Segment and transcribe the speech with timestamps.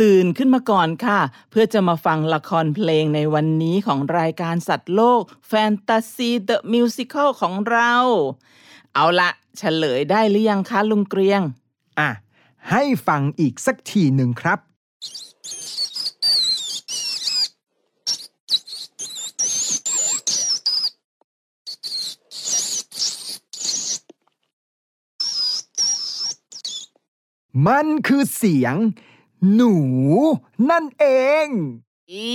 [0.00, 7.92] ตื่นขึ้นมาก่อนค่ะ เพื่อจะมาฟังละครเพลงในวันนี้ของรายการสัตว์โลกแฟนตาซีเดอะมิวสิคลของเรา
[8.94, 11.42] เอาละเฉลยได้หรือยังคะลุงเกรียง
[11.98, 12.10] อะ
[12.70, 14.58] ให้ฟังอีกสักทีหนึ่งครับ
[27.68, 28.74] มันคือเสียง
[29.54, 29.74] หนู
[30.70, 31.06] นั่นเอ
[31.44, 31.46] ง
[32.12, 32.32] อี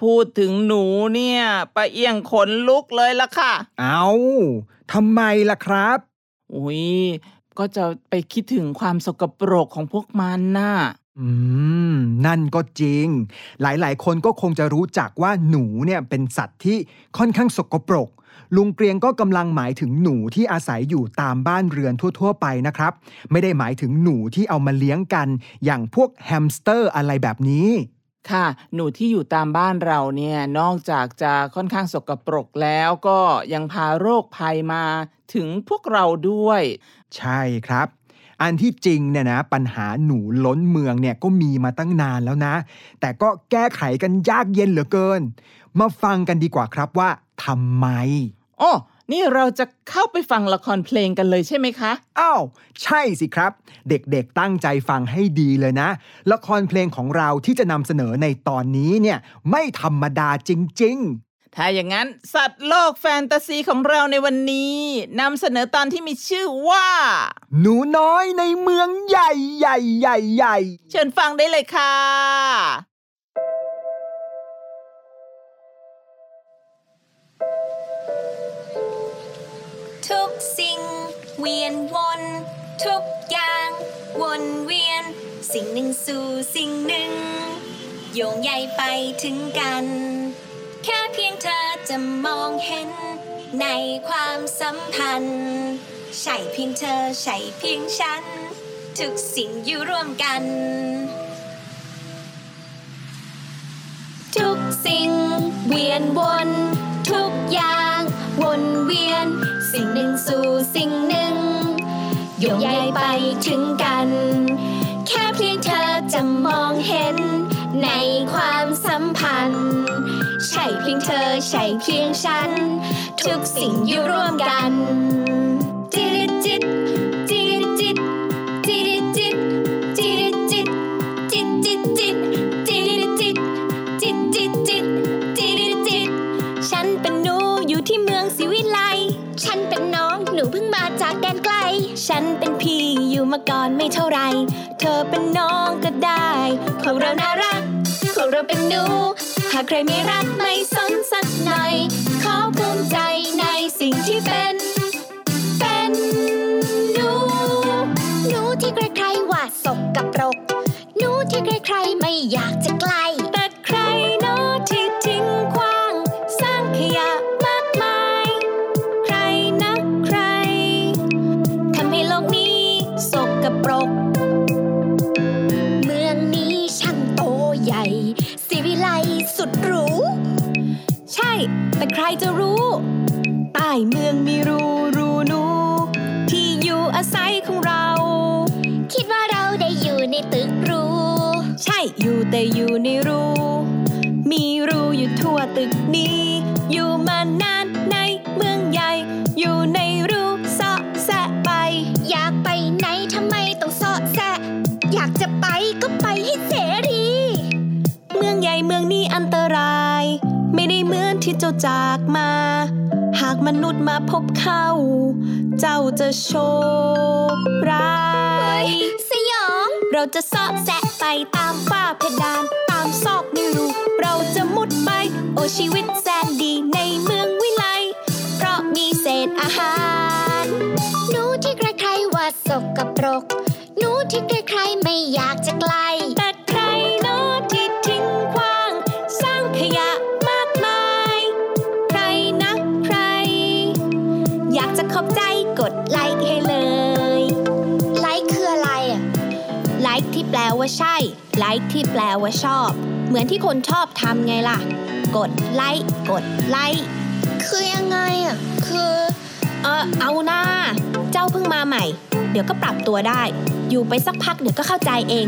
[0.00, 1.42] พูดถึงหนูเนี่ย
[1.74, 4.04] ปะเอียงขนลุกเลยละค่ะ เอา
[4.92, 5.20] ทำไม
[5.50, 5.98] ล่ะครับ
[6.54, 6.84] อุ้ย
[7.58, 10.74] ก็จะไปคิดถึงความสกปรกของพวกมันน่ะ
[11.18, 11.28] อื
[11.92, 11.94] ม
[12.26, 13.06] นั่นก็จริง
[13.62, 16.76] หลายๆ คนก็คงจะรู้จักว่าหนูเนี่ยเป็นสัตว์ที่
[17.18, 18.08] ค่อนข้างสกปรก
[18.56, 22.92] ลุงเกรียงก็กำลังหมายถึงหนูที่อาศัยอยู่ตามบ้านเรือนทั่ว ๆ ไปนะครับ
[23.30, 25.28] ไม่ได้หมายถึงหนูที่เอามาเลี้ยงกัน
[25.64, 27.68] อย่างพวกแฮมสเตอร์อะไรแบบนี้
[28.30, 33.18] ค่ะ หนูที่อยู่ตามบ้านเราเนี่ยนอกจากจะค่อนข้างสกปรกแล้วก็
[33.54, 34.84] ยังพาโรคภัยมา
[35.34, 36.62] ถึงพวกเราด้วย
[37.16, 37.88] ใช่ครับ
[38.42, 42.54] อันที่จริงเนี่ยนะปัญหาหนูล้นเมืองเนี่ยก็มีมาตั้งนานแล้วนะ
[43.00, 45.20] แต่ก็แก้ไขกันยากเย็นเหลือเกิน
[45.80, 47.10] มาฟังกันดีกว่าครับว่า
[47.44, 47.86] ทำไม
[48.60, 48.72] โอ้
[49.12, 52.42] นี่เราจะเข้าไปฟังละครเพลงกันเลยใช่ไหมคะ อ้าว
[52.82, 53.52] ใช่สิครับ
[53.88, 55.88] เด็กๆตั้งใจฟังให้ดีเลยนะ
[56.32, 59.18] ละครเพลงของเราที่จะนำเสนอในตอนนี้เนี่ย
[59.50, 60.50] ไม่ธรรมดาจ
[60.82, 60.98] ริง
[61.56, 64.76] ถ้าอย่างนั้น สัตว์โลกแฟนตาซีของเราในวันนี้
[65.20, 70.56] นำเสนอตอนที่มีชื่อว่าๆหนูน้อยในเมืองใหญ่ใหญ่ใหญ่ใหญ่
[70.90, 71.94] เชิญฟังได้เลยค่ะ
[81.40, 82.22] เวียนวน
[82.84, 83.68] ทุกอย่าง
[84.22, 85.04] วนเวียน
[85.52, 87.12] สิ่งหนึ่งสู่สิ่งหนึ่ง
[88.14, 88.82] โยงใยไป
[89.22, 89.84] ถึงกัน
[90.84, 92.90] แค่เพียงเธอจะมองเห็น
[93.60, 93.66] ใน
[94.08, 95.40] ความสัมพันธ์
[96.20, 98.24] ใช่เพียงเธอใช่เพียงฉัน
[98.98, 100.42] ทุกสิ่งอยู่ร่วมกัน
[104.36, 105.10] ทุกสิ่ง
[105.66, 106.48] เวียนวน
[107.10, 107.98] ทุกอย่าง
[108.42, 109.28] วนเวียน
[109.72, 111.36] สิ่งหนึ่งสู่สิ่งหนึ่ง
[112.40, 113.00] โยงใยไป
[113.46, 114.08] ถึงกัน
[115.06, 117.16] แค่เพียงเธอจะมองเห็น
[117.82, 117.88] ใน
[118.32, 119.70] ความสัมพันธ์
[120.48, 122.50] ใช่เพียงเธอใช่เพียงฉัน
[123.22, 124.72] ทุกสิ่งอยู่ร่วมกัน
[142.06, 144.20] ฉันเป็นพี่อยู่มาก่อนไม่เท่าไร
[144.80, 146.30] เธอเป็นน้องก็ได้
[146.82, 147.62] พวกเราน่ารัก
[148.14, 148.84] พวกเราเป็นหนู
[149.52, 151.74] หากใครไม่รักไม่สนสักหน่อย
[152.22, 152.98] ขอภูมิใจ
[153.40, 153.44] ใน
[153.80, 154.54] สิ่งที่เป็น
[155.58, 155.92] เป็น
[156.94, 157.10] หนู
[158.28, 160.36] หนูที่ใครๆหวาดสกกับรก
[160.98, 162.99] หนูที่ใครๆไม่อยากจะกล้า
[192.40, 193.22] อยู่แต่อยู่ในรู
[194.30, 196.24] มีรูอยู่ทั่วตึกนี้
[196.72, 197.96] อยู่มานานใน
[198.34, 198.90] เมืองใหญ่
[199.38, 201.50] อยู่ในรูเสาะแสะไป
[202.10, 202.48] อยากไป
[202.78, 204.32] ไหนทำไมต้องเสาะแสะ
[204.94, 205.46] อยากจะไป
[205.82, 206.54] ก็ไปให้เส
[206.88, 207.06] รี
[208.16, 210.04] เมืองใหญ่เมืองนี้อันตราย
[210.54, 212.30] ไม่ได้เหมือนที่เจ้าจากมา
[213.20, 214.66] หากมนุษย์มาพบเข้า
[215.60, 216.30] เจ้าจะโช
[217.34, 217.36] ค
[217.70, 218.00] ร้า
[218.64, 218.99] ย
[219.94, 221.04] เราจะเสาะแสะไป
[221.36, 223.66] ตามฝ้าเพดาน ตามซอกในรู
[224.00, 224.90] เราจะมุดไป
[225.34, 227.64] โอชีวิตแสนดีในเมืองวิไล
[228.36, 229.74] เพราะมีเศษอาหา
[230.42, 230.44] ร
[231.10, 233.24] หนูที่ใครๆว่าสกปรก
[233.78, 235.74] หนูที่ใครๆไม่อยากจะไกล
[236.16, 236.60] แต่ใคร
[237.00, 237.08] เน
[237.52, 238.72] ที่ทิ้งขว้าง
[239.20, 239.90] สร้างขยะ
[240.28, 240.82] มากมา
[241.16, 241.18] ย
[241.90, 242.00] ใคร
[242.42, 242.52] นะ
[242.84, 242.96] ใคร
[244.54, 245.20] อยากจะขอบใจ
[245.60, 246.09] กดไลค์
[250.60, 250.96] ว่าใช่
[251.38, 252.70] ไลค์ที่แปลว่าชอบ
[253.08, 254.58] เหมือนที่คนชอบทำไงล่ะ
[255.16, 256.84] กดไลค์กดไลค์
[257.44, 258.92] คือยังไงอะคือ
[259.62, 260.42] เออเอาหน้า
[261.12, 261.84] เจ้าเพิ่งมาใหม่
[262.30, 263.22] เดี๋ยวก็ปรับตัวได้
[263.70, 265.26] อยู่ไปสักพักเดี๋ยวก็เข้าใจเอง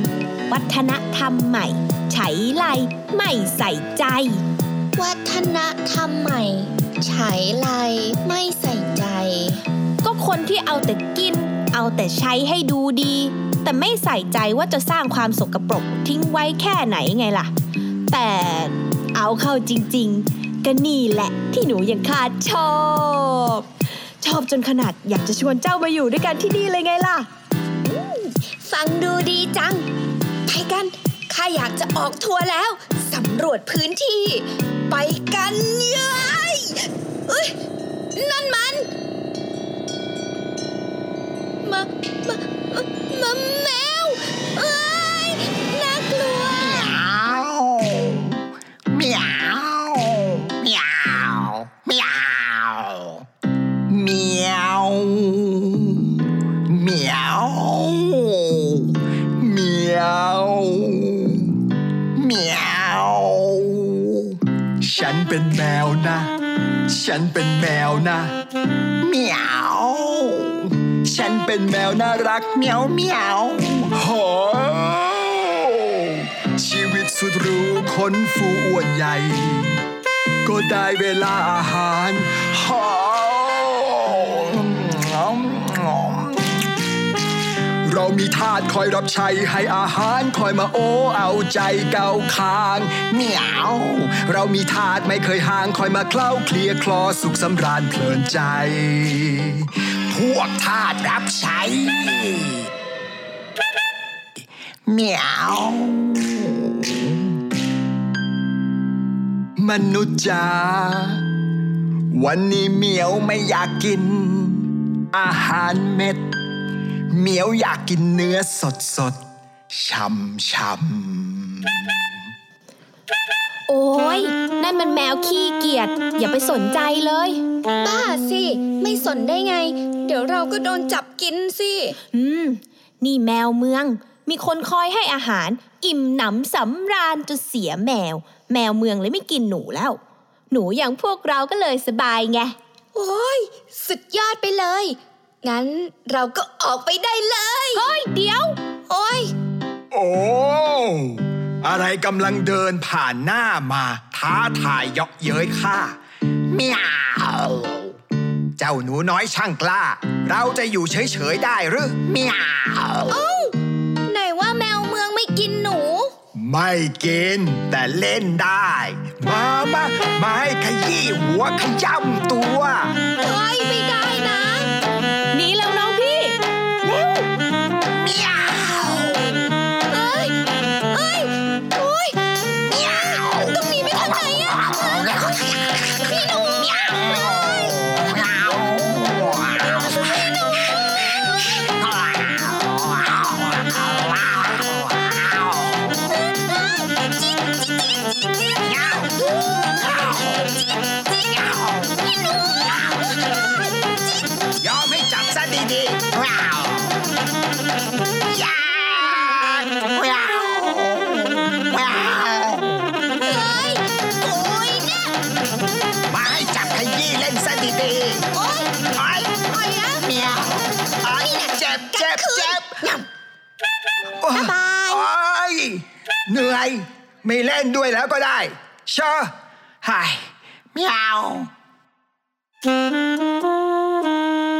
[0.52, 1.66] วัฒนธรรมใหม่
[2.12, 2.64] ใช้ไล
[3.16, 4.04] ไม่ใส่ใจ
[5.02, 5.58] วัฒน
[5.92, 6.42] ธรรมใหม่
[7.06, 7.68] ใช้ไล
[8.26, 9.04] ไม่ใส่ใจ
[10.04, 11.34] ก็คนที่เอาแต่กิน
[11.72, 13.14] เอาแต่ใช้ให้ดูดี
[13.62, 17.46] แต่ไม่ใส่ใจว่าจะสร้างความสกปรกทิ้งไว้แค่ไหนไงล่ะ
[18.12, 18.28] แต่
[19.16, 22.72] เอาเข้าจริง ๆ ก็นี่แหละที่หนูยังขาดชอ
[23.56, 23.58] บ
[24.26, 27.16] ชอบจนขนาดอยากจะชวนเจ้ามาอยู่ด้วยกันที่นี่เลยไงล่ะ
[28.72, 29.74] ฟังดูดีจัง
[30.46, 30.84] ไปกัน
[31.34, 32.70] ข้าอยากจะออกทัวร์แล้ว
[33.12, 34.22] สำรวจพื้นที่
[34.90, 34.96] ไป
[35.34, 36.12] กันเย้
[36.54, 36.56] ย
[37.28, 37.46] เอ้ย
[38.30, 38.74] นั่นมัน
[41.72, 41.82] มา
[42.28, 42.36] มา
[43.22, 43.32] มา
[43.62, 43.68] แม
[44.04, 44.06] ว
[44.58, 44.72] เอ้
[45.26, 45.28] ย
[45.82, 46.44] น่ากลัว
[49.00, 49.94] Meow.
[50.64, 50.86] Meow.
[51.88, 52.12] Meow.
[54.06, 54.92] Meow.
[56.86, 57.40] Meow.
[59.56, 60.40] Meow.
[62.28, 63.06] Meow.
[64.96, 66.18] ฉันเป็นแมวนะ
[67.04, 68.18] ฉันเป็นแมวนะ
[69.12, 70.51] Meow.
[71.16, 73.38] ฉันเป็นแมวน่ารัก Meow meow.
[74.00, 74.06] โห
[76.66, 79.16] ชีวิตสุดรู้คนฟูอ้วนใหญ่
[80.48, 82.10] ก็ได้เวลาอาหาร
[82.58, 82.64] โห
[87.92, 91.60] เรามีทาสคอยรับใช้ให้อาหารคอยมาโอ้เอาใจ
[91.92, 92.78] เกาคาง
[93.14, 93.74] เหมียว
[94.32, 98.40] เรามีทาสไม่เคยห่างคอยมาเคล้าเคลียคลอสุขสำราญเพลินใจ
[100.16, 101.60] พวกทาสรับใช้
[104.90, 105.22] เหมีย
[105.54, 105.58] ว
[109.68, 110.48] มนุษย์จ๋า
[112.24, 114.02] วันนี้เหมียวไม่อยากกิน
[115.18, 116.18] อาหารเม็ด
[117.18, 119.14] เหมียวอยากกินเนื้อสดสด
[119.84, 121.91] ช่ำช่ำ
[123.72, 124.20] โอ้ย
[124.62, 125.88] นั่นมันแมวขี้เกียจ
[126.18, 127.28] อย่าไปสนใจเลย
[127.86, 128.42] บ้าสิ
[128.82, 129.56] ไม่สนได้ไง
[130.06, 131.72] เดี๋ยวเราก็โดนจับกินสิ
[132.16, 132.44] อืม
[133.04, 133.84] นี่แมวเมือง
[134.30, 135.48] มีคนคอยให้อาหาร
[135.86, 138.14] อิ่มหนำสำราญจนเสียแมว
[138.52, 139.92] แมวเมืองเลยไม่กินหนูแล้ว
[140.52, 142.40] หนูอย่างพวกเราก็เลยสบายไง
[142.94, 143.38] โอ้ย
[143.86, 144.84] สุดยอดไปเลย
[145.48, 145.66] งั้น
[146.12, 147.36] เราก็ออกไปได้เล
[147.66, 148.42] ย เฮ้ย เดี๋ยว
[148.90, 149.20] โอ้ย
[149.92, 150.06] โอ้
[151.68, 153.84] อะไรกำลังเดินผ่านหน้ามา
[154.16, 155.78] ท้าทายเยาะเย้ยข้า
[156.54, 156.78] เหมีย
[157.50, 157.52] ว
[158.58, 159.82] เจ้าหนูน้อยช่างกล้า
[160.30, 162.34] เราจะอยู่เฉยๆได้หรือเหมีย
[163.02, 163.04] ว
[164.12, 165.78] ไหนว่าแมวเมืองไม่กินหนู
[166.52, 166.70] ไม่
[167.04, 167.38] กิน
[167.70, 168.72] แต่เล่นได้
[169.28, 169.84] มามา
[170.22, 172.60] มาให้ขยี้หัวขย้ำตัว
[173.18, 174.41] เฮ้ยไม่ได้นะ
[226.32, 226.68] เหนื่อย
[227.26, 228.38] ไม่เล่นด้วยแล้วก็ได้
[228.92, 229.20] เชอะ
[229.88, 230.10] หาย
[230.72, 231.12] ไม่เอา
[232.62, 234.51] โ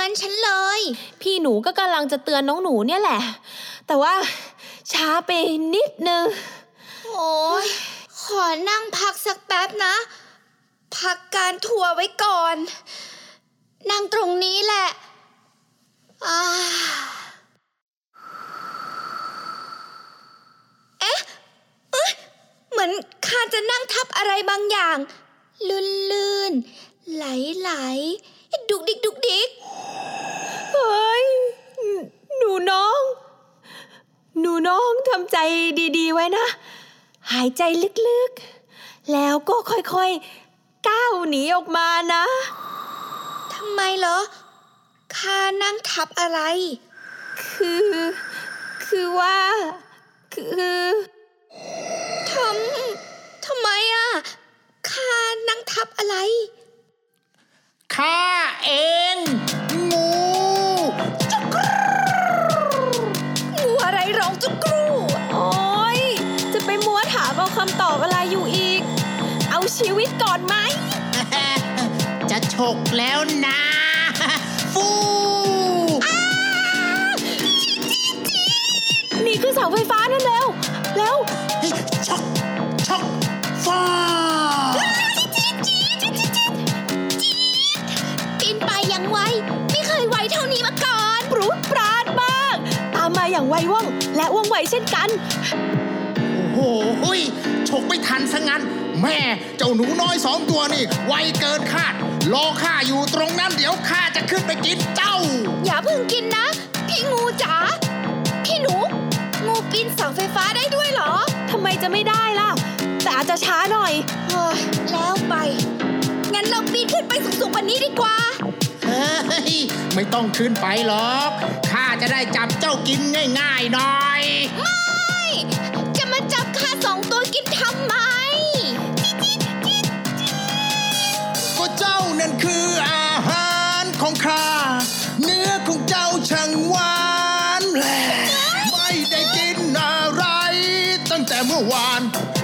[0.00, 0.80] อนฉันเลย
[1.20, 3.20] พี่หนูก็กำลังจะเตือนน้องหนูเนี่ยแหละ
[3.86, 4.14] แต่ว่า
[4.92, 5.30] ช้าไป
[5.74, 6.26] นิดนึง
[7.12, 7.32] โอ๊
[7.64, 7.66] ย
[8.22, 9.94] ขอนั่งพักสักแป๊บนะ
[10.96, 12.56] พักการทัวร์ไว้ก่อน
[13.90, 14.88] นั่งตรงนี้แหละ
[16.26, 16.40] อ่า
[21.00, 21.18] เอ๊ะ
[21.92, 22.10] เอ๊ะ
[22.70, 22.90] เหมือน
[23.26, 24.98] ข้าจะนั่งทับอะไรบางอย่าง
[25.68, 27.24] ลื่นลื่นๆไหล
[27.58, 28.37] ไหลๆ
[28.70, 29.48] ดุกดิกดุกดิก
[30.72, 31.26] เฮ้ย
[32.36, 33.00] หนูน้อง
[34.38, 35.36] หนูน้องทำใจ
[35.98, 36.46] ดีๆไว้นะ
[37.32, 37.62] หายใจ
[38.08, 42.24] ลึกๆ แล้วก็ค่อยๆ ก้าวหนีออกมานะ
[43.54, 44.18] ทำไมเหรอ
[45.16, 46.40] ข้านั่งทับอะไร
[47.44, 47.88] คือ
[48.84, 49.38] คือว่า
[50.34, 50.42] คื
[50.80, 50.82] อ
[52.30, 54.08] ทำทำไมอะ
[54.90, 55.10] ข้า
[55.48, 56.16] นั่งทับอะไร
[57.96, 58.18] ข้า
[58.64, 58.70] เอ
[59.14, 59.16] ง
[59.90, 60.08] งู
[63.54, 64.84] งูอะไรร้องจุกรู
[65.34, 65.50] โอ๊
[65.98, 66.00] ย
[66.52, 68.80] จะไปมัวถามเอาคำตอบอะไรอยู่อีก
[69.50, 70.54] เอาชีวิตก่อนไหม
[72.30, 73.60] จะฉกแล้วนะ
[74.74, 74.86] ฟู
[79.26, 80.46] นี่คือเสาไฟฟ้านั่นเร็ว
[80.98, 81.16] แล้ว
[81.60, 81.72] เฮ้ย
[82.06, 82.22] ช็อก
[82.86, 83.02] ช็อก
[83.64, 84.07] ฟ้า
[93.32, 95.08] อย่างไวว่องและว่องไวเช่นกัน
[96.54, 97.20] โอ้โหย
[97.68, 98.62] ฉกไม่ทันซะงั้น
[99.02, 99.18] แม่
[99.56, 101.94] เจ้าหนูน้อยสองตัวนี่ ไวเกินคาด
[102.32, 105.16] รอข้าอยู่ตรงนั้นเดี๋ยวข้าจะขึ้นไปกินเจ้า
[105.64, 106.46] อย่าเพิ่งกินนะ
[106.88, 107.56] พี่งูจ๋า
[108.44, 108.76] พี่หนู
[109.46, 111.12] งูปีนเสาไฟฟ้าได้ด้วยเหรอ
[111.50, 112.50] ทำไมจะไม่ได้ล่ะ
[113.02, 113.92] แต่อาจจะช้าหน่อย
[114.28, 114.56] เฮ้ย
[114.90, 115.34] แล้วไป
[116.34, 118.47] งั้นเราปีนขึ้นไปสูงๆกว่านี้ดีกว่าเฮ้
[119.50, 119.52] ย
[119.94, 121.30] ไม่ต้องขึ้นไปหรอก
[121.70, 123.00] ข้าจะได้จับเจ้ากิน
[123.40, 124.22] ง่ายๆหน่อย
[124.58, 125.22] ไม่
[125.96, 127.94] จะมาจับข้าสองตัวกินทำไม
[131.58, 134.46] ก็เจ้านั่นคืออาหารของข้า
[135.22, 136.98] เนื้อของเจ้าช่างหวา
[137.60, 138.00] นแหละ
[138.70, 140.24] ไม่ได้กินอะไร
[141.10, 142.00] ตั้งแต่เมื่อวาน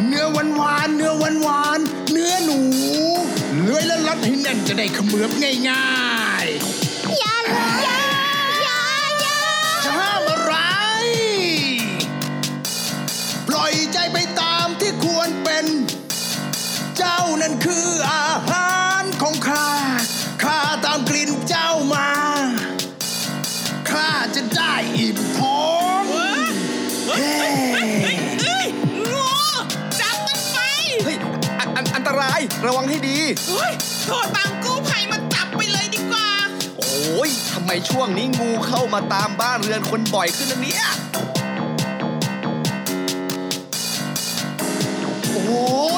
[0.09, 2.59] เนื้อหวานหวานๆเนื้อหวานหวานๆเนื้อหนู
[3.63, 5.31] เลื้อยและรัดให้แน่นจะได้เขมือบ
[5.69, 6.14] ง่ายๆ
[16.99, 19.69] เจ้านั่นคืออาหารของข้า
[20.45, 22.09] ข้าตามกลิ่นเจ้ามา
[23.91, 25.63] ข้าจะได้อิ่มท้อ
[26.01, 27.23] งเฮ้
[30.01, 30.59] จับมันไป
[31.05, 31.17] เฮ้ย
[31.59, 33.73] อันอันอันตรายระวังให้ดี เฮ้ย
[34.05, 36.29] โทรตามกู้ภัยมาจับไปเลยดีกว่า
[36.79, 40.85] โอ้ยทำไมช่วงนี้งูเข้ามาตามบ้านเรือนคนบ่อยขึ้นนะเนี่ย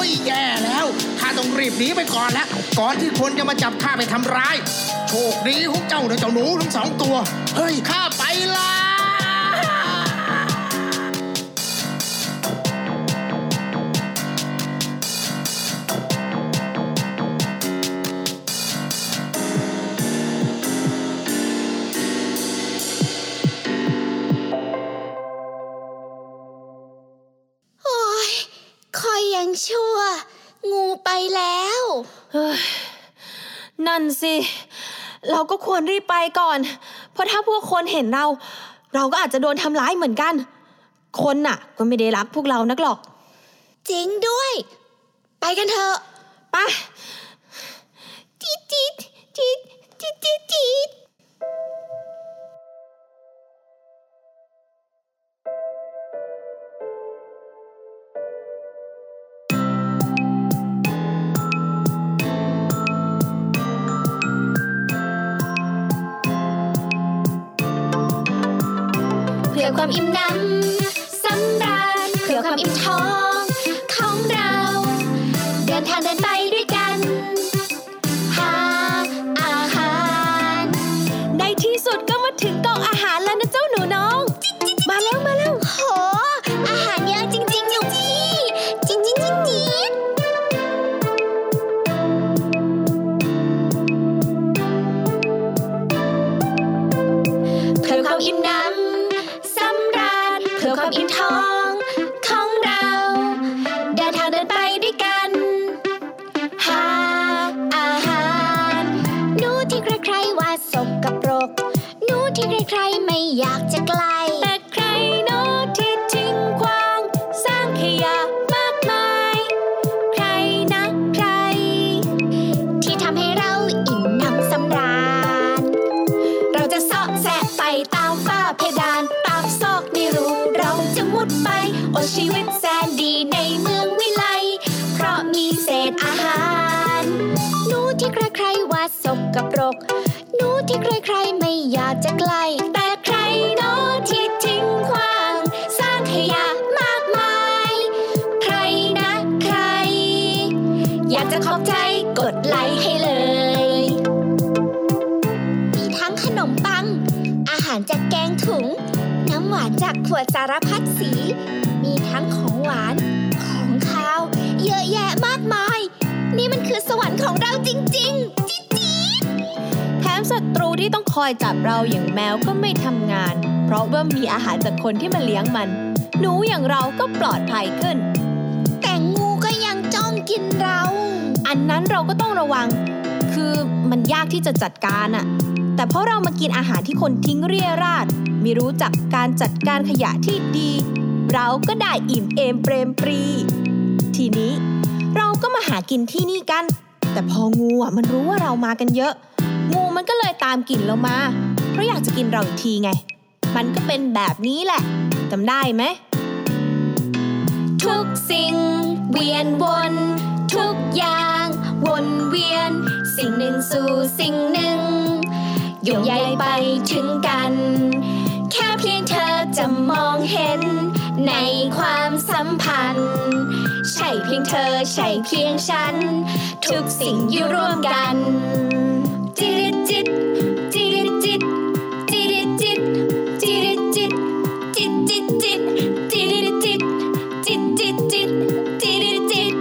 [0.05, 0.85] ยแย่แล้ว
[1.19, 2.47] ข้าต้องรีบหนีไปก่อนแล้ว
[2.79, 4.55] ก่อนที่คนจะมาจับข้าไปทำร้าย
[5.07, 7.15] โชคดีของเจ้านะเจ้าหนูทั้งสองตัว
[7.55, 8.01] เฮ้ยข้า
[33.87, 34.35] นั่นสิ
[35.31, 36.59] เราก็ควรรีบไปก่อน
[37.11, 38.25] เพราะถ้าพวกคนเห็นเรา
[38.95, 40.33] เราก็อาจจะโดนทำร้ายเหมือนกัน
[41.21, 42.99] คนน่ะ ก็ไม่ได้รักพวกเรานักหรอก
[43.89, 44.51] จริงด้วย
[45.41, 45.95] ไปกันเถอะ
[46.51, 46.57] ไป
[48.41, 48.93] จี๊ดจี๊ด
[49.37, 49.59] จี๊ด
[50.01, 50.15] จี๊ด
[50.51, 50.89] จี๊ด
[69.67, 73.03] พื่อความอิ่มน้ำสำราญเพื่อความอิ่มท้อ
[73.39, 73.41] ง
[73.95, 74.51] ของเรา
[75.65, 76.29] เดินทางเดินไป
[104.31, 105.29] เดินทาเดินไปด้วยกัน
[106.65, 106.83] หา
[107.75, 108.25] อาหา
[108.81, 108.85] ร
[109.37, 111.49] หนูที่ใครๆว่าสกปรก
[112.05, 114.01] หนูที่ใครๆไม่อยากจะไกล
[139.53, 139.75] กรก
[140.35, 143.17] หนูที่ใครๆไม่อยากจะใกล้ แต่ใคร
[143.55, 143.71] โน้
[144.09, 145.35] ที่ทิ้งขว้าง
[145.79, 146.45] สร้างขยะ
[146.79, 147.37] มากมา
[147.71, 147.73] ย
[148.43, 148.55] ใคร
[148.99, 149.11] นะ
[149.43, 149.57] ใคร
[151.11, 151.73] อยากจะขอบใจ
[152.19, 153.11] กดไลค์ให้เล
[153.81, 153.83] ย
[155.75, 156.85] มีทั้งขนมปัง
[157.51, 158.65] อาหารจากแกงถุง
[159.29, 161.11] น้ำหวานจากขวดสารพัดสี
[161.83, 162.95] มีทั้งของหวาน
[163.45, 164.21] ของคาว
[164.63, 165.79] เยอะแยะมากมาย
[166.37, 168.36] นี่มันคือสวรรค์ของเราจริง ๆ
[171.17, 173.33] องคอยจับเราอย่างแมวก็ไม่ทำงาน
[173.65, 175.69] เพราะว่ามีอาหารจากคนที่มาเลี้ยงมัน
[176.19, 177.97] หนูอย่างเราก็ปลอดภัยขึ้น
[178.81, 180.81] แต่งูก็ยังจ้องกินเรา
[181.47, 182.67] อันนั้นเราก็ต้องระวัง
[183.33, 183.53] คือ
[183.89, 185.25] มันยากที่จะจัดการอะ
[185.75, 188.05] แต่เพราะเรามากินอาหารที่คนทิ้งเรี่ยราด
[188.41, 190.71] ไม่รู้จักการจัดการขยะที่ดี
[191.33, 193.21] เราก็ได้อิ่มเอมเปรมปรี
[194.15, 194.53] ทีนี้
[195.17, 196.65] เราก็มาหากินที่นี่กัน
[197.13, 199.13] แต่พองูอะมันรู้ว่าเรามากันเยอะ
[199.73, 201.17] งูมันก็เลยตามกลิ่นเรามา
[201.71, 202.89] เพราะอยากจะกินเราอีกทีไง
[203.55, 204.81] มันก็เป็นแบบนี้แหละ
[205.31, 205.83] จำได้ไหม
[207.83, 208.55] ทุกสิ่ง
[209.11, 209.93] เวียนวน
[210.55, 211.45] ทุกอย่าง
[211.85, 212.71] วนเวียน
[213.15, 214.79] สิ่งหนึ่งสู่สิ่งหนึ่ง
[215.83, 216.45] โยงใยไป
[216.91, 217.53] ถึงกัน
[218.51, 220.61] แค่เพียงเธอจะมองเห็น
[221.27, 221.33] ใน
[221.77, 223.11] ความสัมพันธ์
[223.93, 225.95] ใช่เพียงเธอใช่เพียงฉัน
[226.67, 228.15] ทุกสิ่งอยู่ร่วมกัน
[230.73, 231.41] จิริจิต
[232.09, 232.81] จิริจิต
[233.41, 234.11] จิริจิต
[234.75, 235.61] จิริจิตจิตจิตจิต
[236.11, 236.81] จิริจิต
[237.45, 238.29] จิตจิต
[238.81, 239.53] จิตจิต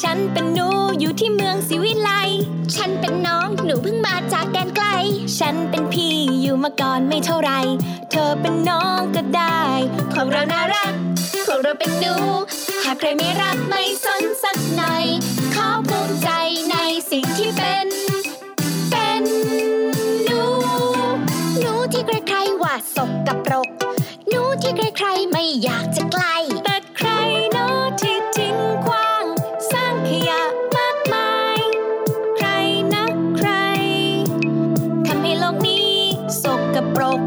[0.00, 0.68] ฉันเป็นหนู
[1.00, 2.10] อยู่ที่เมืองศิวิไล
[2.74, 4.86] ฉันเป็นน้องหนูเพิ่งมาจากแดนไกล
[5.38, 7.50] ฉันเป็นพี่อยู่มาก่อนไม่เท่าไร
[8.10, 9.62] เธอเป็นน้องก็ได้
[10.12, 10.92] พวกเราน่ารัก
[11.46, 12.14] พวกเราเป็นหนู
[12.84, 15.04] หากใครไม่รักไม่สนสักหน่อย
[15.54, 16.28] ขอภูมิใจ
[16.70, 16.76] ใน
[17.10, 17.86] สิ่งที่เป็น
[22.96, 23.68] สกปรก
[24.28, 27.10] หนูที่ใครๆไม่อยากจะใกล้แต่ใคร
[27.52, 29.24] เนอะที่ทิ้งขว้าง
[29.72, 30.42] สร้างขยะ
[30.76, 31.60] มากมาย
[32.36, 32.48] ใคร
[32.94, 33.04] นะ
[33.36, 33.50] ใคร
[35.06, 35.92] ทำให้โลกนี้
[36.42, 37.20] สกปรก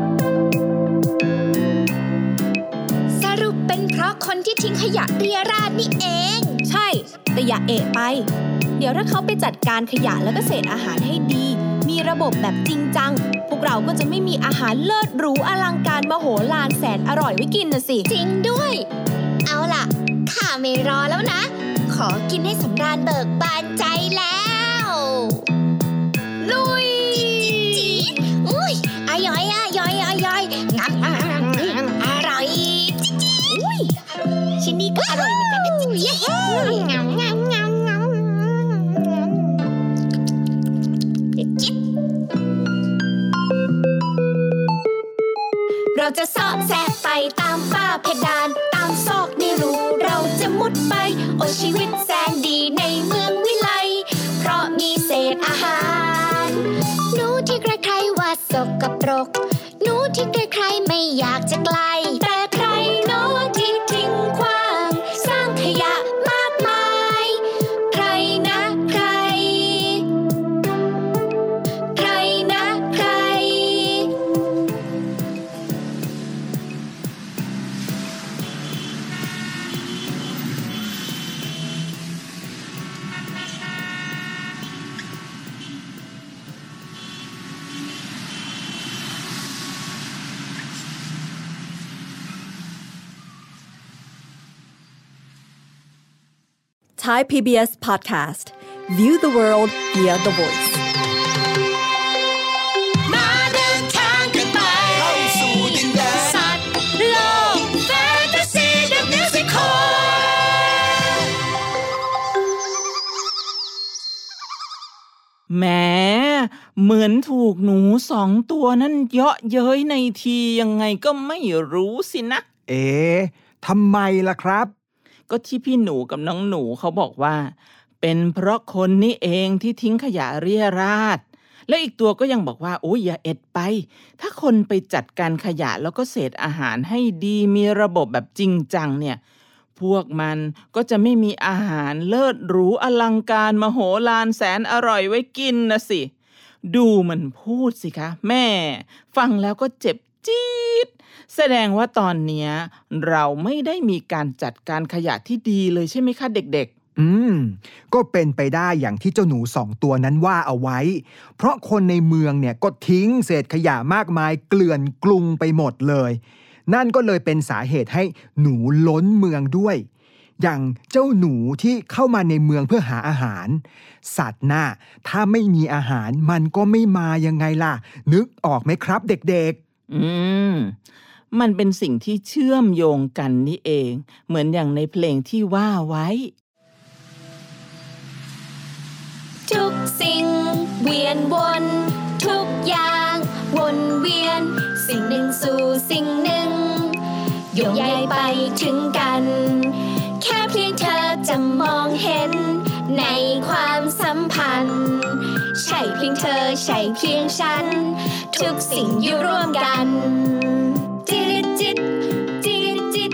[3.23, 6.05] สรุปเป็นเพราะคนที่ทิ้งขยะเรียราดนี่เอ
[6.37, 6.87] ง ใช่
[7.33, 7.99] แต่อย่าเอะไป
[8.77, 11.46] เดี๋ยวถ้าเขาไปจัดการขยะแล้วก็เศษอาหารให้ดี
[11.97, 13.11] มีระบบแบบจริงจัง
[13.49, 18.73] พวกเราก็จะไม่มีอาหารเลิศหรูอลังการมโหฬารแสนอร่อยไว้กินนะสิ จริงด้วย
[19.45, 19.83] เอาล่ะ
[20.33, 21.41] ข้าไม่รอแล้วนะ
[21.95, 23.83] ขอกินให้สำราญเบิกบานใจ
[24.17, 24.41] แล้
[24.85, 24.87] ว
[26.51, 26.86] ลุย
[97.07, 98.51] Thai PBS Podcast
[98.97, 100.67] View the world via the voice
[115.49, 115.63] แแหม
[116.81, 117.79] เหมือนถูกหนู
[118.11, 121.39] สองตัวนั่นเยาะเย้ยในทียังไงก็ไม่
[121.73, 122.39] รู้สินะ
[122.69, 123.19] เอ๊ะ
[123.65, 123.97] ทำไม
[124.29, 124.76] ล่ะครับ
[125.29, 127.35] ก็ที่พี่หนูกับน้องหนูเขาบอกว่า
[128.01, 131.19] เป็นเพราะคนนี่เองที่ทิ้งขยะเรี่ยราด
[131.67, 133.59] และอีกตัวก็ยังบอกว่าโอ้ยอย่าเอ็ดไป
[134.21, 139.17] ถ้าคนไปจัดการขยะแล้วก็เศษอาหารให้ดีมีระบบแบบจริงจังเนี่ย
[139.79, 140.37] พวกมัน
[140.75, 146.01] ก็จะไม่มีอาหารเลิศหรูอลังการมโหฬารแสนอร่อยไว้กินนะสิ
[146.75, 148.45] ดูมันพูดสิคะ แม่
[149.15, 150.87] ฟังแล้วก็เจ็บ จี๊ด
[151.35, 152.49] แสดงว่าตอนเนี้ย
[153.07, 156.69] เราไม่ได้มีการจัดการขยะที่ดีเลยใช่ไหมคะเด็ก
[157.01, 157.35] อืม
[157.93, 160.79] ก็เป็นไปได้อย่างที่เจ้าหนูสองตัวนั้นว่าเอาไว้
[161.37, 166.11] เพราะคนในเมืองเนี่ยก็ทิ้งเศษขยะมากมายเกลื่อนกรุงไปหมดเลย
[166.73, 168.03] นั่นก็เลยเป็นสาเหตุให้
[168.41, 168.55] หนู
[168.87, 169.77] ล้นเมืองด้วย
[170.41, 170.61] อย่าง
[170.91, 173.47] เจ้าหนูที่เข้ามาในเมืองเพื่อหาอาหาร
[174.17, 174.65] สัตว์น่ะ
[175.07, 177.73] ถ้าไม่มีอาหารมันก็ไม่มายังไงล่ะ
[178.13, 180.05] นึกออกไหมครับเด็กๆ อื
[180.53, 180.55] ม
[181.39, 183.91] มันเป็นสิ่งที่เชื่อมโยงกันนี่เอง
[184.27, 186.07] เหมือนอย่างในเพลงที่ว่าไว้
[189.51, 190.25] ทุกสิ่ง
[190.81, 191.63] เวียนวน
[192.25, 193.13] ทุกอย่าง
[193.57, 194.41] วนเวียน
[194.87, 196.51] สิ่งหนึ่งสู่สิ่งหนึ่ง
[197.55, 198.15] โยงใยไป
[198.61, 199.23] ถึงกัน
[200.21, 202.31] แค่เพียงเธอจะมองเห็น
[202.97, 203.03] ใน
[203.47, 204.87] ความสัมพันธ์
[205.79, 207.65] ช่เพียงเธอ ใช่เพียงฉัน
[208.37, 209.87] ทุกสิ่งอยู่ร่วมกัน
[211.09, 211.77] จิริจิต
[212.45, 213.11] จิริจิต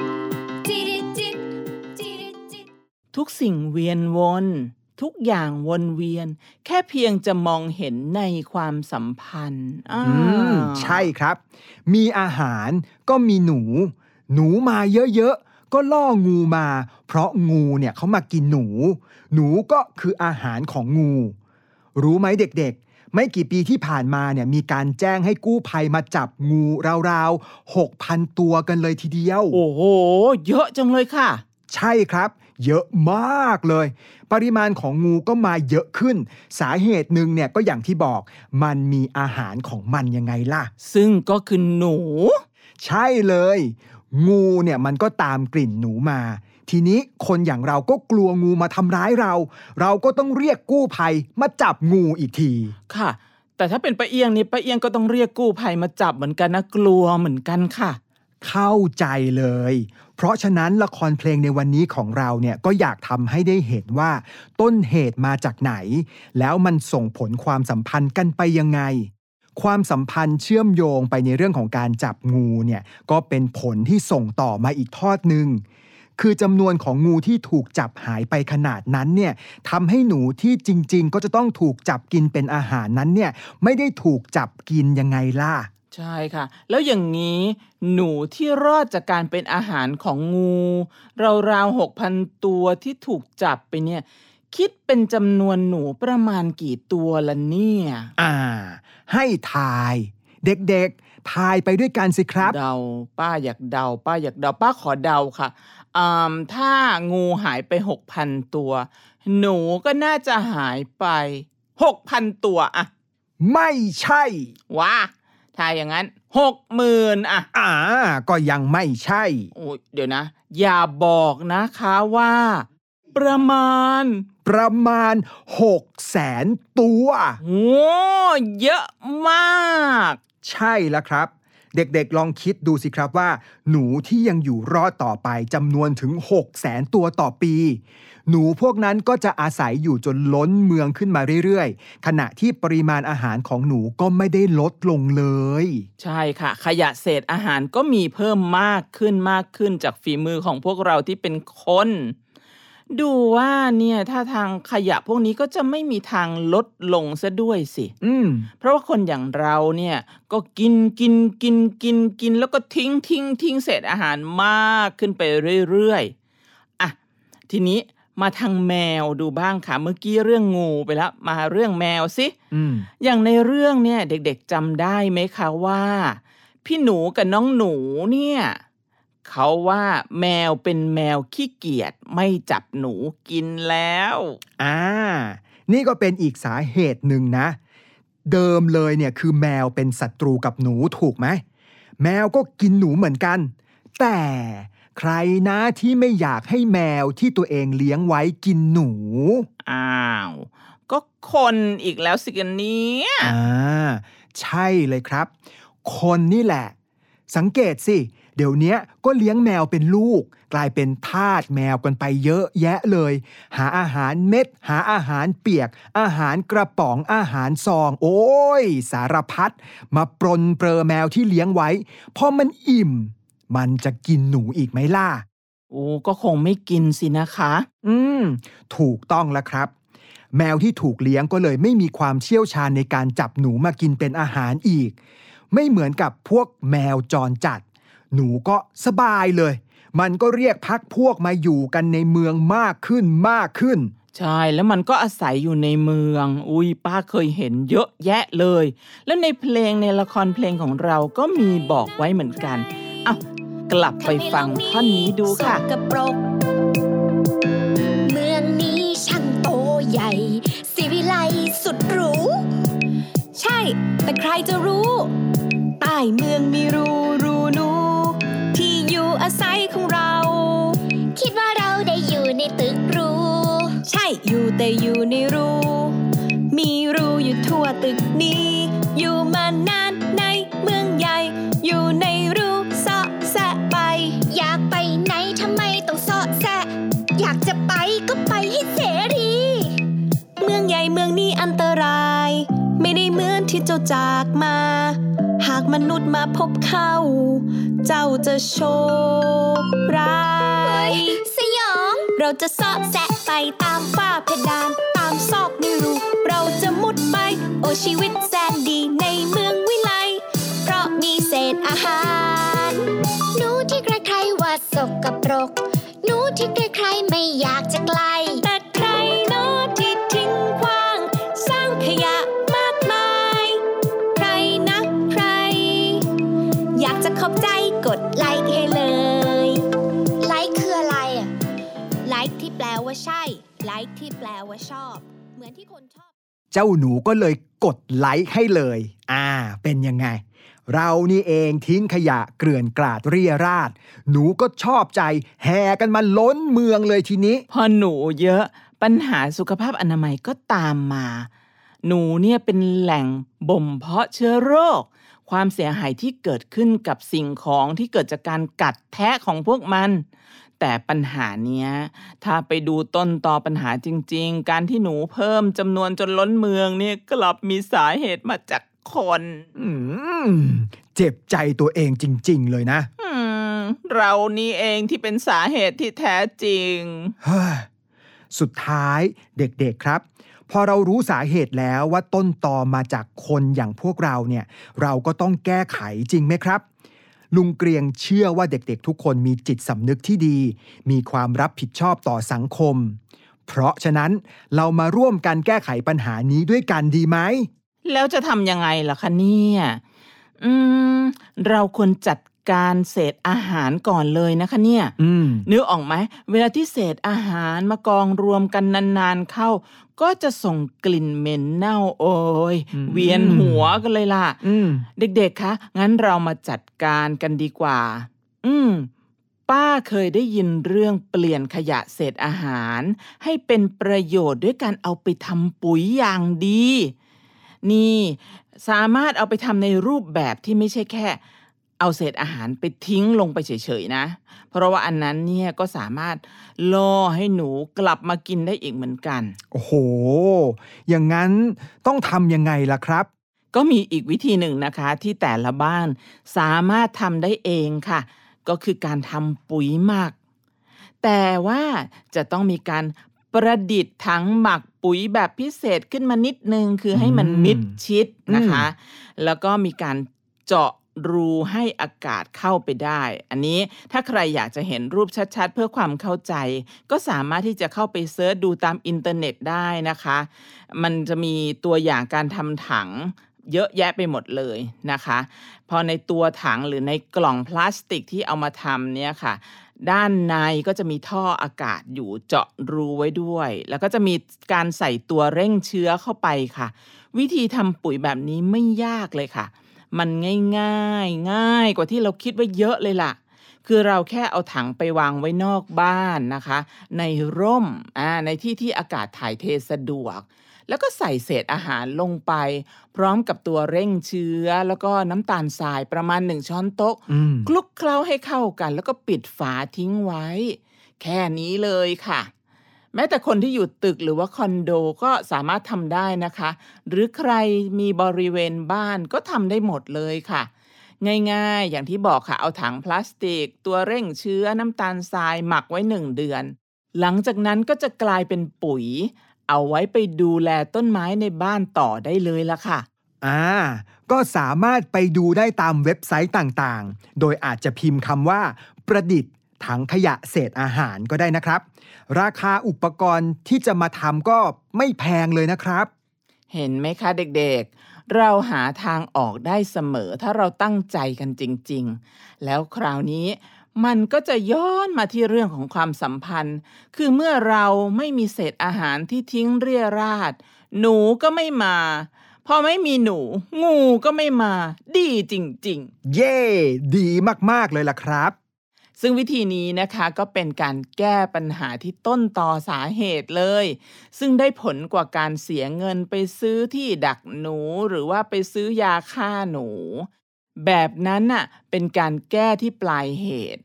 [0.67, 1.37] จิริจิต
[1.99, 2.65] จิริจิต
[3.15, 4.45] ทุกสิ่งเวียนวน
[5.01, 6.27] ทุกอย่างวนเวียน
[6.65, 8.21] แค่เพียงจะมองเห็นใน
[8.51, 10.13] ความสัมพันธ์อ่าๆอื
[10.51, 11.35] มใช่ครับ
[11.93, 12.69] มีอาหาร
[13.09, 13.61] ก็มีหนู
[14.33, 14.77] หนูมา
[15.15, 16.67] เยอะๆ ก็ล่องูมา
[17.07, 18.65] เพราะงูเนี่ยเขามากินหนู
[19.33, 21.13] หนูก็คืออาหารของงู
[22.03, 26.63] รู้ไหมเด็กๆ ไม่กี่ปีที่ผ่านมาเนี่ยมีการแจ้งให้กู้ภัยมาจับงู
[27.09, 29.81] ราวๆ6,000ตัวกันเลยทีเดียว โอ้โห
[30.47, 31.29] เยอะจังเลยค่ะ
[31.75, 32.29] ใช่ครับ
[32.65, 33.87] เยอะมากเลย
[34.31, 36.17] ปริมาณของงูก็มาเยอะขึ้น
[36.59, 38.21] สาเหตุหนึ่งเนี่ยก็อย่างที่บอก
[38.63, 41.97] มันมีอาหารของมันยังไงล่ะ ซึ่งก็คือหนู
[42.85, 43.59] ใช่เลย
[44.27, 46.19] งูเนี่ยมันก็ตามกลิ่นหนูมา
[46.69, 49.33] ทีนี้คนอย่างเราก็กลัวงูมาทำร้ายเรา
[49.81, 52.51] เราก็ต้องเรียกกู้ภัยมาจับงูอีกที
[52.95, 53.09] ค่ะ
[53.57, 57.91] แต่ถ้าเป็นป้าเอียงนี่ป้าเอียงก็ต้องเรียกกู้ภัยมาจับเหมือนกันนะกลัวเหมือนกันค่ะ
[58.47, 59.05] เข้าใจ
[59.37, 59.75] เลย
[60.15, 64.11] เพราะฉะนั้นละครเพลงในวันนี้ของเราเนี่ยก็อยากทำให้ได้เห็นว่า
[64.61, 65.73] ต้นเหตุมาจากไหน
[66.39, 68.81] แล้วมันส่งผลความสัมพันธ์กันไปยังไง
[69.61, 75.47] ความสัมพันธ์เชื่อมโยงไปในเรื่องของการจับงูเนี่ยก็เป็นผลที่ส่งต่อมาอีกทอดหนึ่ง
[76.21, 79.33] คือจำนวนของงูที่ถูกจับหายไปขนาดนั้นเนี่ย
[79.69, 83.31] ทำให้หนูที่จริง ๆ ก็จะต้องถูกจับกินเป็นอาหารนั้นเนี่ย
[83.63, 85.55] ไม่ได้ถูกจับกินยังไงล่ะ
[85.95, 87.39] ใช่ค่ะ แล้วอย่างนี้
[87.93, 90.61] หนูที่รอดจากการเป็นอาหารของงู
[91.51, 92.13] ราวๆหกพัน
[92.45, 94.01] ตัวที่ถูกจับไปเนี่ย
[94.55, 97.87] คิดเป็นจำนวนหนูประมาณกี่ตัวละเนี่ย
[98.21, 98.33] อ่า
[99.13, 99.95] ให้ทาย
[100.45, 102.75] เด็กๆ ทายไปด้วยกันสิครับ เดา
[103.19, 105.82] ป้าอยากเดา ป้าอยากเดา ป้าขอเดาค่ะอ่า
[106.53, 106.73] ถ้า
[107.11, 108.71] งูหายไปหกพันตัว
[109.39, 111.05] หนูก็น่าจะหายไป
[111.83, 112.85] หกพันตัวอะ
[113.53, 113.69] ไม่
[114.01, 114.23] ใช่
[114.77, 114.95] ว้า
[115.57, 116.05] ถ้าอย่างนั้น
[116.39, 117.71] หกหมื่นอะอ่า
[118.29, 119.23] ก็ยังไม่ใช่
[119.55, 120.23] โอ้ยเดี๋ยวนะ
[120.59, 122.33] อย่าบอกนะคะว่า
[123.17, 124.03] ประมาณ
[124.49, 125.15] ประมาณ
[125.61, 126.45] 6แสน
[126.79, 127.07] ตัว
[127.45, 127.63] โอ้
[128.61, 128.85] เยอะ
[129.29, 130.13] มาก
[130.49, 131.27] ใช่แล้วครับ
[131.75, 133.29] เด็กๆลองคิดดูสิครับว่า
[133.69, 137.55] หนูที่ยังอยู่รอดต่อไปจำนวนถึง6แสนตัวต่อปี
[138.29, 145.25] หนูพวกนั้นก็จะอาศัยอยู่จนล้นเมืองขึ้นมาเรื่อยๆ ขณะที่ปริมาณอาหารของหนูก็ไม่ได้ลดลงเล
[145.63, 145.65] ย
[146.03, 151.89] ใช่ค่ะ ขยะเศษอาหารก็มีเพิ่มมากขึ้นมากขึ้นจากฝีมือของพวกเราที่เป็นคน
[153.01, 158.27] ดูว่าเนี่ยถ้าทางขยะพวกนี้ก็จะไม่มีทางลดลงซะด้วยสิ อืม
[158.59, 159.97] เพราะว่าคนอย่างเราเนี่ย
[160.31, 165.21] ก็กินกินกินกินกินแล้วก็ทิ้งทิ้งทิ้งเศษอาหารมากขึ้นไป
[165.69, 166.89] เรื่อยๆ อะ
[167.51, 167.79] ทีนี้
[168.21, 175.83] มาทางแมวดูบ้างค่ะ เมื่อกี้เรื่องงูไปแล้ว มาเรื่องแมวสิอืมอย่างในเรื่องเนี่ย เด็กๆจำได้ไหมคะว่า
[176.65, 177.73] พี่หนูกับน้องหนู
[178.13, 178.41] เนี่ย
[179.29, 179.83] เขาว่า
[180.19, 182.93] แมวเป็นแมวขี้เกียจไม่จับหนู
[183.29, 184.15] กินแล้ว
[184.63, 184.79] อ่า
[185.71, 187.47] นี่ก็เป็นอีกสาเหตุหนึ่งนะ
[188.31, 191.27] เดิมเลยเนี่ยคือแมวเป็นศัตรูกับหนูถูกไหม
[192.03, 193.39] แมวก็กินหนูเหมือนกัน
[193.99, 194.19] แต่
[194.99, 195.11] ใคร
[195.47, 198.89] นะที่ไม่อยากให้แมวที่ตัวเองเลี้ยงไว้กินหนู
[199.71, 200.31] อ้าว
[200.91, 203.89] ก็ก็คนอีกแล้วสิกันเนี้ยอ่า
[204.39, 205.25] ใช่เลยครับ
[205.97, 206.67] คนนี่แหละ
[207.35, 207.97] สังเกตสิ
[208.35, 213.13] เดี๋ยวเนี้ยก็เลี้ยงแมวเป็นลูก กลายเป็นทาสแมวกันไปเยอะแยะเลย
[213.57, 215.69] หาอาหารเม็ด หาอาหารเปียก
[215.99, 218.21] อาหารกระป๋องอาหารซอง โอ้
[218.61, 219.51] ย สารพัด
[219.95, 221.69] มาปรนเปรอแมวที่เลี้ยงไว้
[222.17, 222.91] พอมันอิ่ม
[223.55, 225.09] มันจะกินหนูอีกไหมล่ะ
[225.69, 227.53] โอ้ก็คงไม่กินสินะคะ
[227.87, 228.23] อืม
[228.77, 229.67] ถูกต้องแล้วครับ
[230.37, 234.91] แมวที่ถูกเลี้ยงก็เลยไม่มีความเชี่ยวชาญในการจับหนูมากินเป็นอาหารอีก
[235.53, 237.59] ไม่เหมือนกับพวกแมวจรจัด
[238.15, 239.53] หนูก็สบายเลย
[239.99, 243.79] มันก็เรียกพักพวกมาอยู่กันในเมืองมากขึ้นมากขึ้น
[244.17, 248.65] ใช่แล้วมันก็อาศัยอยู่ในเมือง อุ้ยป้าเคยเห็นเยอะแยะเลย
[249.05, 252.57] แล้วในเพลงในละครเพลงของเราก็มีบอกไว้เหมือนกัน
[253.05, 253.15] เอา้า
[253.73, 256.15] กลับไปฟังท่อนนี้ดูค่ะสกปรก
[258.11, 259.49] เมืองนี้ช่างโต
[259.91, 260.11] ใหญ่
[260.73, 261.15] สิวิไล
[261.63, 262.11] สุดหรู
[263.41, 263.59] ใช่
[264.03, 264.89] แต่ใครจะรู้
[265.81, 266.87] ใต้เมืองมีรู
[267.23, 267.32] รูนูที่
[269.39, 270.13] ศัยของเรา
[271.19, 273.11] คิดว่าเราได้อยู่ในตึกรู
[273.89, 275.49] ใช่อยู่แต่อยู่ในรู
[276.57, 278.49] มีรูอยู่ทั่วตึกนี้
[278.97, 280.23] อยู่มานานใน
[280.61, 281.17] เมืองใหญ่
[281.65, 282.05] อยู่ใน
[282.37, 282.49] รู
[282.81, 283.77] เสาะแสะไป
[284.35, 286.59] อยากไปไหนทำไมต้องเสาะแสะ
[287.19, 287.73] อยากจะไป
[288.07, 288.79] ก็ไปให้เส
[289.15, 289.33] รี
[290.43, 292.31] เมืองใหญ่เมืองนี้อันตราย
[292.81, 294.57] ไม่ได้เหมือนที่เจ้าจากมา
[295.73, 296.93] มนุษย์มาพบเข้า
[297.87, 298.57] เจ้าจะโช
[299.61, 299.63] ค
[299.97, 300.27] ร้า
[300.91, 300.93] ย
[301.35, 303.31] สยอง เราจะเสาะแสะไป
[303.63, 305.93] ตามฝ้าเพดาน ตามซอกในรู
[306.27, 307.17] เราจะมุดไป
[307.61, 309.91] โอชีวิตแสนดีในเมืองวิไล
[310.63, 312.01] เพราะมีเศษอาหา
[312.69, 312.71] ร
[313.37, 315.49] หนูที่ใครๆว่าสกปรก
[316.03, 318.13] หนูที่ใครๆไม่อยากจะใกล้
[336.53, 337.33] เจ้าหนูก็เลย
[337.65, 338.79] กดไลค์ให้เลย
[339.11, 339.27] อ่า
[339.63, 340.07] เป็นยังไง
[340.73, 343.71] เรานี่เองทิ้งขยะเกลื่อนกลาดเรียราด
[344.11, 345.01] หนูก็ชอบใจ
[345.43, 348.43] แห่กันมาล้นเมืองเลยทีนี้ พอหนูเยอะ
[348.81, 351.07] ปัญหาสุขภาพอนามัยก็ตามมา
[351.87, 353.05] หนูเนี่ยเป็นแหล่ง
[353.49, 354.81] บ่มเพาะเชื้อโรค
[355.29, 359.89] ความเสียหายที่เกิดขึ้นกับสิ่งของที่เกิดจากการกัดแทะของพวกมัน
[360.65, 361.69] แต่ปัญหาเนี้ย
[362.23, 369.21] ถ้าไปดูต้นตอปัญหาจริง ๆ การที่หนูเพิ่มจำนวนจนล้นเมืองเนี่ยกลับมีสาเหตุมาจากคน
[369.59, 369.69] อื
[370.27, 370.29] ม
[370.95, 373.11] เจ็บใจตัวเองจริง ๆ เลยนะอื
[373.57, 373.59] ม
[373.95, 376.77] เรานี่เองที่เป็นสาเหตุที่แท้จริง
[377.25, 377.55] เฮ้ย
[378.39, 379.01] สุดท้าย
[379.37, 380.01] เด็กๆครับ
[380.51, 384.45] พอเรารู้สาเหตุแล้วว่าต้นตอมาจากคนอย่างพวกเราเนี่ย
[384.81, 385.79] เราก็ต้องแก้ไข
[386.11, 386.61] จริงไหมครับ
[387.35, 390.37] ลุงเกรียงเชื่อว่าเด็กๆ ทุกคนมีจิตสำนึกที่ดี
[390.89, 392.75] มีความรับผิดชอบต่อสังคม
[393.47, 394.11] เพราะฉะนั้น
[394.55, 397.17] เรามาร่วมกันแก้ไขปัญหานี้ด้วยกันดีไหม
[397.91, 399.59] แล้วจะทำยังไงล่ะคะเนี่ย
[400.43, 400.51] อื
[400.97, 400.99] ม
[401.49, 402.19] เราควรจัด
[402.51, 405.93] การเศษอาหารก่อนเลยนะคะเนี่ยอืมนึกออกไหม
[406.31, 408.63] เวลาที่เศษอาหารมากองรวมกัน
[408.99, 409.49] นานๆเข้า
[410.01, 412.05] ก็จะส่งกลิ่นเหม็นเน่าโอ
[412.53, 412.55] ย
[412.91, 414.67] เวียนหัวกันเลยล่ะอืม
[414.99, 417.79] เด็กๆ คะ งั้นเรามาจัดการกันดีกว่า
[418.45, 418.71] อืม
[419.49, 422.81] ป้าเคยได้ยินเรื่องเปลี่ยนขยะเศษอาหาร
[423.23, 426.65] ให้เป็นประโยชน์ด้วยการเอาไปทำปุ๋ยอย่างดี
[427.71, 427.97] นี่
[428.69, 431.07] สามารถเอาไปทำในรูปแบบที่ไม่ใช่แค่
[431.83, 434.05] เอาเศษอาหารไปทิ้งลงไปเฉยๆนะ
[434.49, 436.17] เพราะว่าอันนั้นเนี่ยก็สามารถ
[436.73, 439.71] ล่อให้หนูกลับมากินได้อีกเหมือนกัน โอ้โห
[440.89, 441.31] อย่างนั้น
[441.87, 443.05] ต้องทำยังไงล่ะครับ
[443.55, 445.87] ก็มีอีกวิธีหนึ่งนะคะที่แต่ละบ้าน
[446.37, 447.99] สามารถทำได้เองค่ะ
[448.49, 450.11] ก็คือการทำปุ๋ยหมัก
[451.03, 451.61] แต่ว่า
[452.15, 452.85] จะต้องมีการ
[453.33, 459.97] ประดิษฐ์ถังหมักปุ๋ยแบบพิเศษขึ้นมานิดนึง คือให้มันอืมมิดชิดนะคะอืแล้วก็มีการ
[460.47, 460.71] เจาะ
[461.09, 463.59] รูให้อากาศเข้าไปได้ อันนี้
[463.91, 466.33] ถ้าใครอยากจะเห็นรูปชัดๆ เพื่อความเข้าใจ
[466.91, 470.17] ก็สามารถที่จะเข้าไป search ดูตามอินเทอร์เน็ตได้นะคะ
[470.83, 472.89] มันจะมีตัวอย่างการทำถัง
[473.51, 474.57] เยอะแยะไปหมดเลย
[474.91, 475.17] นะคะ
[475.69, 479.33] พอในตัวถังหรือในกล่องพลาสติกที่เอามาทำเนี่ยค่ะ
[479.91, 480.35] ด้านใน
[480.67, 484.13] ก็จะมีท่ออากาศอยู่เจาะรูไว้ด้วย แล้วก็จะมี
[484.53, 486.27] การใส่ตัวเร่งเชื้อเข้าไป
[486.57, 486.67] ค่ะ
[487.17, 489.45] วิธีทำปุ๋ยแบบนี้ไม่ยากเลยค่ะ
[489.97, 490.09] มัน
[490.59, 493.13] ง่ายๆ ง่ายกว่าที่เราคิดไว้เยอะเลยล่ะ
[493.67, 496.59] คือเราแค่เอาถังไปวางไว้นอกบ้านนะคะ
[496.97, 497.03] ใน
[497.39, 497.65] ร่ม
[497.99, 500.19] อ่าในที่ที่อากาศถ่ายเทสะดวก
[500.67, 502.33] แล้วก็ใส่เศษอาหารลงไป
[502.95, 510.25] พร้อมกับตัวเร่งเชื้อ แล้วก็น้ำตาลทรายประมาณหนึ่งช้อนโต๊ะอืม คลุกเคล้าให้เข้ากัน แล้วก็ปิดฝาทิ้งไว้
[511.01, 512.21] แค่นี้เลยค่ะ
[512.95, 514.71] แม้แต่คนที่อยู่ตึกหรือว่าคอนโด
[515.03, 516.49] ก็สามารถทำได้นะคะ
[516.89, 517.31] หรือใคร
[517.79, 520.43] มีบริเวณบ้านก็ทำได้หมดเลยค่ะ
[521.31, 526.43] ง่ายๆ อย่างที่บอกค่ะ เอาถังพลาสติก ตัวเร่งเชื้อน้ำตาลทรายหมักไว้หนึ่งเดือน
[526.99, 528.85] หลังจากนั้นก็จะกลายเป็นปุ๋ย
[529.49, 532.79] เอาไว้ไปดูแลต้นไม้ในบ้านต่อได้เลยละค่ะ
[533.25, 533.43] อ่า
[534.11, 538.41] ก็สามารถไปดูได้ตามเว็บไซต์ต่างๆ โดยอาจจะพิมพ์คำว่า
[538.87, 541.61] ประดิษฐ์ ถังขยะเศษอาหารก็ได้นะครับ
[542.19, 544.39] ราคาอุปกรณ์ที่จะมาทำก็
[544.77, 545.85] ไม่แพงเลยนะครับ
[546.53, 553.27] เห็นไหมคะเด็กๆ เราหาทางออกได้เสมอถ้าเราตั้งใจกันจริง ๆ แล้วคราวนี้
[553.85, 556.57] มันก็จะย้อนมาที่เรื่องของความสัมพันธ์
[556.95, 557.65] คือเมื่อเรา
[557.97, 560.33] ไม่มีเศษอาหารที่ทิ้งเรี่ยราด
[560.79, 561.77] หนูก็ไม่มา
[562.47, 563.19] พอไม่มีหนู
[563.63, 564.53] งูก็ไม่มา
[564.97, 565.33] ดีจ
[565.67, 566.39] ริง ๆ เย่
[566.95, 567.07] ดี
[567.51, 568.31] มาก ๆ เลยล่ะครับ
[569.05, 573.65] ซึ่งวิธีนี้นะคะก็เป็นการแก้ปัญหาที่ต้นต่อสาเหตุเลย
[574.19, 579.67] ซึ่งได้ผลกว่าการเสียเงินไปซื้อที่ดักหนู หรือว่าไปซื้อยาฆ่าหนู
[580.65, 583.63] แบบนั้นน่ะเป็นการแก้ที่ปลายเหตุ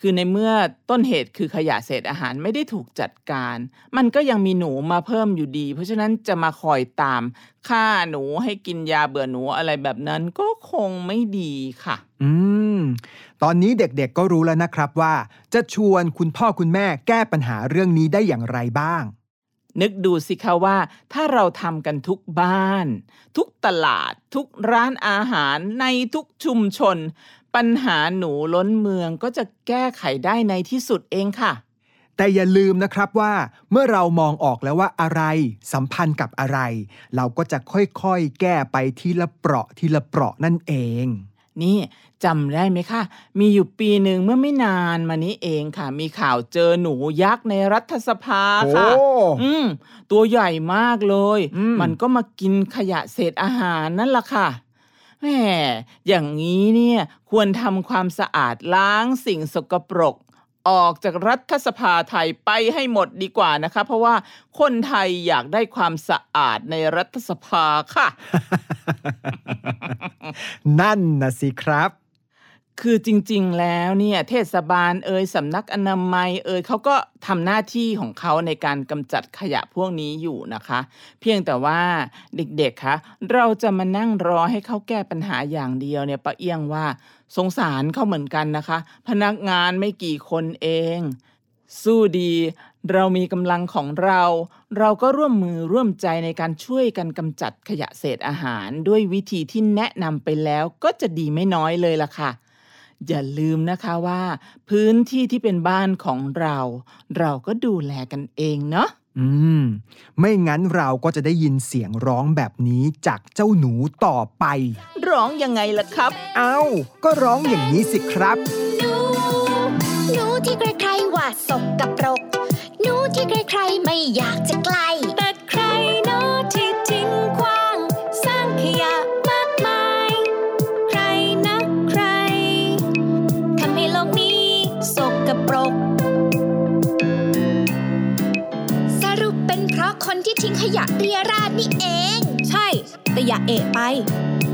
[0.00, 0.52] คือในเมื่อ
[0.90, 3.56] ต้นเหตุคือขยะเศษอาหารไม่ได้ถูกจัดการ
[3.96, 7.22] มันก็ยังมีหนูมาเพิ่มอยู่ดี เพราะฉะนั้นจะมาคอยตาม
[7.68, 12.30] ฆ่าหนูให้กินยาเบื่อหนูอะไรแบบนั้นก็คงไม่ดีค่ะ อื
[12.78, 12.80] ม
[13.42, 15.14] ตอนนี้เด็กๆก็รู้แล้วนะครับว่า
[15.54, 19.02] จะชวนคุณพ่อคุณแม่แก้ปัญหาเรื่องนี้ได้อย่างไรบ้าง
[19.80, 20.76] นึกดูสิคะว่า
[21.12, 22.86] ถ้าเราทำกันทุกบ้าน
[23.36, 26.96] ทุกตลาด ทุกร้านอาหารในทุกชุมชน
[27.54, 31.52] ปัญหาหนูล้นเมืองก็จะแก้ไขได้ในที่สุดเองค่ะ
[32.16, 33.32] แต่อย่าลืมนะครับว่า
[33.70, 35.22] เมื่อเรามองออกแล้วว่าอะไร
[35.72, 36.58] สัมพันธ์กับอะไร
[37.16, 41.06] เราก็จะค่อยๆ แก้ไปทีละเปราะทีละเปราะนั่นเอง
[41.62, 41.78] นี่
[42.24, 43.02] จำได้ไหมคะ
[43.38, 49.06] มีอยู่ปีหนึ่งเมื่อไม่นานมานี้เองค่ะ มีข่าวเจอหนูยักษ์ในรัฐสภาค่ะโอ้
[49.42, 49.66] อืม
[50.10, 54.48] ตัวใหญ่มากเลยอืมมันก็มากินขยะเศษอาหารนั่นล่ะค่ะ
[55.20, 55.26] แหม
[56.08, 60.16] อย่างนี้เนี่ยควรทำความสะอาดล้างสิ่งสกปรก
[60.68, 64.14] ออกจากรัฐสภาไทยไปให้หมดดีกว่านะคะ เพราะว่า
[64.60, 68.08] คนไทยอยากได้ความสะอาดในรัฐสภาค่ะ
[70.80, 71.90] นั่นนะสิครับ
[72.82, 80.80] คือจริงๆ แล้วเนี่ยเทศบาลเอ่ยสำนักอนามัยเอ่ยเขาก็ทำหน้าที่ของเขาในการกำจัดขยะพวกนี้อยู่นะคะ
[81.20, 81.80] เพียงแต่ว่า
[82.36, 82.96] เด็กๆคะ
[83.32, 86.86] เราจะมานั่งรอให้เขาแก้ปัญหาอย่างเดียวเนี่ยปะเอียงว่า
[87.36, 90.98] สงสารเขาเหมือนกันนะคะ พนักงานไม่กี่คนเอง
[91.82, 92.32] สู้ดี
[92.92, 94.22] เรามีกำลังของเรา
[94.78, 102.30] เราก็ร่วมมือร่วมใจในการช่วยกันกำจัดขยะเศษอาหารด้วยวิธีที่แนะนำไปแล้วก็จะดีไม่น้อยเลยล่ะค่ะ
[103.08, 104.22] อย่าลืมนะคะว่า
[104.68, 106.58] พื้นที่ที่เป็นบ้านของเรา
[107.18, 109.28] เราก็ดูแลกันเองเนาะ อื
[109.60, 109.64] ม
[110.18, 113.72] ไม่งั้นเราก็จะได้ยินเสียงร้องแบบนี้จากเจ้าหนู
[114.04, 114.44] ต่อไป
[115.08, 116.58] ร้องยังไงล่ะครับ เอ้า
[117.04, 118.36] ก็ร้องอย่างนี้สิครับ
[118.78, 118.94] หนู
[120.12, 121.50] หนูที่ใครๆว่าส
[121.80, 122.20] กปรก
[122.80, 125.62] หนูที่ใครๆไม่อยากจะใกล้แต่ใคร
[126.04, 127.08] เนาะที่ทิ้ง
[140.06, 142.18] คนที่ทิ้งขยะเรียราดนี่เอง
[142.50, 142.66] ใช่
[143.12, 143.80] แต่อย่าเอะไป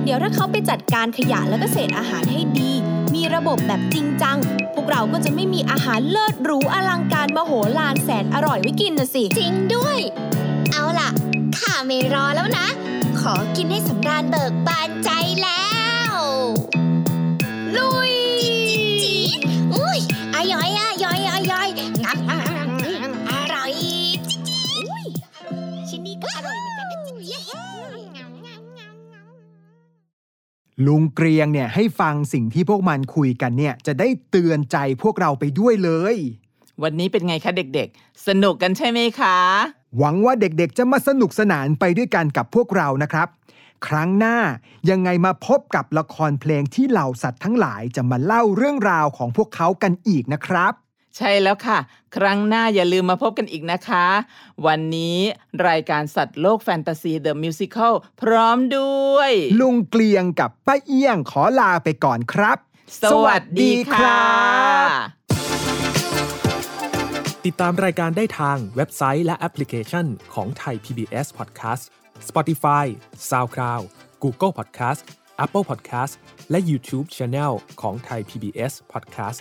[0.04, 2.72] เดี๋ยวถ้าเขาไปจัดการขยะแล้วก็เศษอาหารให้ดี
[3.14, 4.38] มีระบบแบบจริงจัง
[4.74, 9.98] พวกเราก็จะไม่มีอาหารเลิศหรูอลังการมโหฬารแสนอร่อยไว้กินนะสิ จริงด้วย
[10.72, 11.10] เอาล่ะ
[11.58, 12.66] ข้าไม่รอแล้วนะ
[13.20, 15.10] ขอกินให้สำราญเบิกบานใจ
[15.42, 15.66] แล้
[16.10, 16.12] ว
[17.76, 18.14] ลุย
[19.02, 19.40] จีด
[19.74, 20.00] อุ้ย
[20.34, 20.91] อร่อยอะย่อย
[30.86, 36.16] ลุงเกรียงเนี่ยให้ฟังสิ่งที่พวกมันคุยกันเนี่ยจะได้เตือนใจพวกเราไปด้วยเลย
[36.82, 39.36] วันนี้เป็นไงคะเด็กๆ สนุกกันใช่ไหมคะ
[39.98, 43.28] หวังว่าเด็กๆ จะมาสนุกสนานไปด้วยกันกับพวกเรานะครับ
[43.86, 44.36] ครั้งหน้า
[44.90, 50.72] ยังไงมาพบกับละครเพลงที่เหล่าสัตว์ทั้งหลายจะมาเล่าเรื่องราวของพวกเขากันอีกนะครับ
[51.16, 51.78] ใช่แล้วค่ะ
[52.16, 54.06] ครั้งหน้าอย่าลืมมาพบกันอีกนะคะ
[54.66, 55.18] วันนี้
[55.68, 62.58] รายการสัตว์โลกแฟนตาซีเดอะมิวสิคลพร้อมด้วย ลุงเกลียงกับป้าเอี้ยงขอลาไปก่อนครับ
[63.02, 64.20] สวัสดีค่ะ
[67.44, 71.82] ติดตามรายการได้ทางเว็บไซต์และแอปพลิเคชันของไทย PBS Podcast
[72.28, 72.84] Spotify
[73.28, 73.84] SoundCloud
[74.22, 75.00] Google Podcast
[75.44, 76.12] Apple Podcast
[76.50, 79.40] และ YouTube Channel ของไทย PBS Podcast